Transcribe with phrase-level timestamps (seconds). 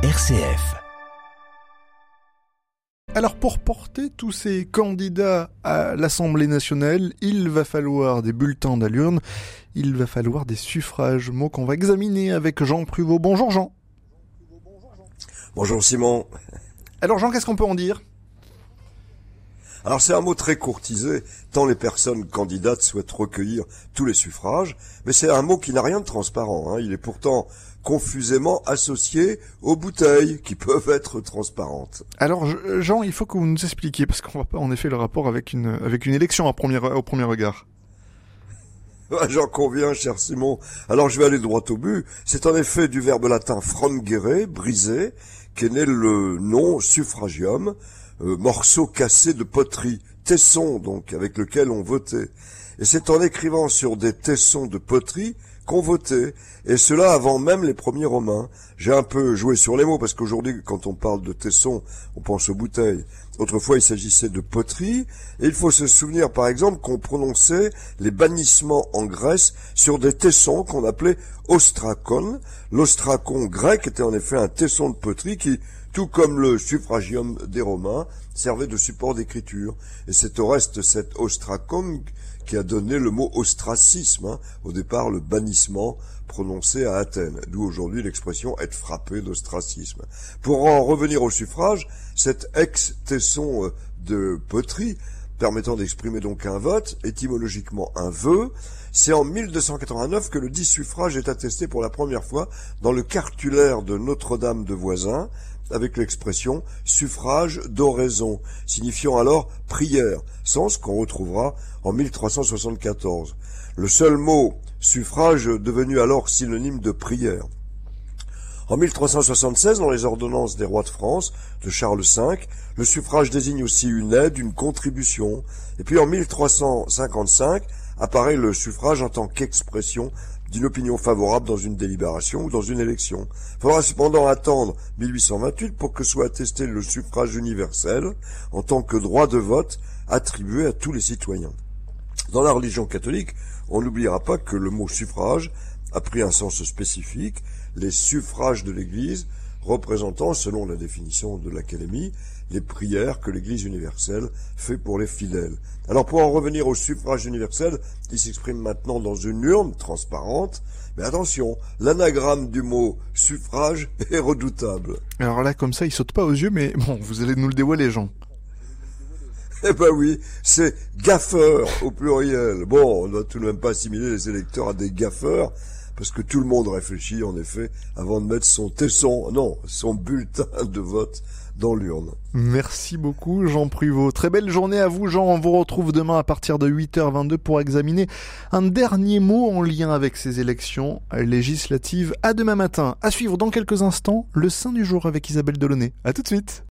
[0.00, 0.76] RCF.
[3.16, 9.18] Alors pour porter tous ces candidats à l'Assemblée nationale, il va falloir des bulletins d'allurne,
[9.74, 13.18] il va falloir des suffrages, mots qu'on va examiner avec Jean Pruvot.
[13.18, 13.72] Bonjour Jean.
[15.56, 16.28] Bonjour Simon.
[17.00, 18.00] Alors Jean, qu'est-ce qu'on peut en dire?
[19.84, 21.22] Alors c'est un mot très courtisé,
[21.52, 23.64] tant les personnes candidates souhaitent recueillir
[23.94, 26.72] tous les suffrages, mais c'est un mot qui n'a rien de transparent.
[26.72, 26.80] Hein.
[26.80, 27.46] Il est pourtant
[27.82, 32.02] confusément associé aux bouteilles qui peuvent être transparentes.
[32.18, 32.46] Alors
[32.80, 35.28] Jean, il faut que vous nous expliquiez, parce qu'on va pas en effet le rapport
[35.28, 37.66] avec une, avec une élection premier, au premier regard.
[39.28, 40.58] J'en conviens, cher Simon.
[40.88, 42.04] Alors je vais aller droit au but.
[42.24, 45.12] C'est en effet du verbe latin frangere, briser,
[45.54, 47.74] qu'est né le nom suffragium,
[48.20, 52.28] euh, morceau cassé de poterie, tesson donc, avec lequel on votait.
[52.78, 56.34] Et c'est en écrivant sur des tessons de poterie qu'on votait,
[56.66, 58.50] et cela avant même les premiers Romains.
[58.76, 61.82] J'ai un peu joué sur les mots, parce qu'aujourd'hui, quand on parle de tessons,
[62.14, 63.04] on pense aux bouteilles.
[63.38, 65.06] Autrefois, il s'agissait de poterie,
[65.40, 70.12] et il faut se souvenir, par exemple, qu'on prononçait les bannissements en Grèce sur des
[70.12, 71.16] tessons qu'on appelait
[71.48, 72.38] ostrakon.
[72.70, 75.58] L'ostracon grec était en effet un tesson de poterie qui,
[75.92, 79.74] tout comme le suffragium des Romains, servait de support d'écriture.
[80.06, 82.02] Et c'est au reste cet ostracon
[82.46, 87.62] qui a donné le mot ostracisme, hein, au départ le bannissement prononcé à Athènes, d'où
[87.62, 90.02] aujourd'hui l'expression être frappé d'ostracisme.
[90.42, 94.96] Pour en revenir au suffrage, cet ex-tesson euh, de poterie,
[95.38, 98.50] permettant d'exprimer donc un vote, étymologiquement un vœu,
[98.92, 102.48] c'est en 1289 que le dit suffrage est attesté pour la première fois
[102.82, 105.28] dans le cartulaire de Notre-Dame de Voisin,
[105.70, 113.36] avec l'expression suffrage d'oraison, signifiant alors prière, sens qu'on retrouvera en 1374.
[113.76, 117.44] Le seul mot suffrage devenu alors synonyme de prière.
[118.68, 121.32] En 1376, dans les ordonnances des rois de France
[121.64, 122.38] de Charles V,
[122.76, 125.42] le suffrage désigne aussi une aide, une contribution.
[125.78, 127.62] Et puis en 1355
[127.98, 130.12] apparaît le suffrage en tant qu'expression
[130.50, 133.28] d'une opinion favorable dans une délibération ou dans une élection.
[133.56, 138.14] Il faudra cependant attendre 1828 pour que soit attesté le suffrage universel
[138.52, 139.78] en tant que droit de vote
[140.08, 141.52] attribué à tous les citoyens.
[142.32, 143.34] Dans la religion catholique,
[143.68, 145.50] on n'oubliera pas que le mot suffrage
[145.92, 147.42] a pris un sens spécifique,
[147.76, 149.26] les suffrages de l'Église
[149.62, 152.12] représentant, selon la définition de l'Académie,
[152.50, 155.56] les prières que l'Église universelle fait pour les fidèles.
[155.88, 160.62] Alors pour en revenir au suffrage universel, qui s'exprime maintenant dans une urne transparente,
[160.96, 164.98] mais attention, l'anagramme du mot suffrage est redoutable.
[165.18, 167.54] Alors là, comme ça, il saute pas aux yeux, mais bon, vous allez nous le
[167.54, 168.08] dévoiler, Jean.
[169.64, 172.64] Eh ben oui, c'est gaffeur au pluriel.
[172.64, 175.52] Bon, on doit tout de même pas assimiler les électeurs à des gaffeurs,
[175.98, 179.94] parce que tout le monde réfléchit en effet avant de mettre son tesson, non, son
[179.94, 181.24] bulletin de vote
[181.56, 182.10] dans l'urne.
[182.34, 184.12] Merci beaucoup Jean Pruvot.
[184.12, 185.24] Très belle journée à vous Jean.
[185.24, 188.06] On vous retrouve demain à partir de 8h22 pour examiner
[188.52, 192.14] un dernier mot en lien avec ces élections législatives.
[192.22, 192.94] À demain matin.
[193.02, 195.94] À suivre dans quelques instants le Saint du jour avec Isabelle Delaunay.
[196.04, 196.62] À tout de suite.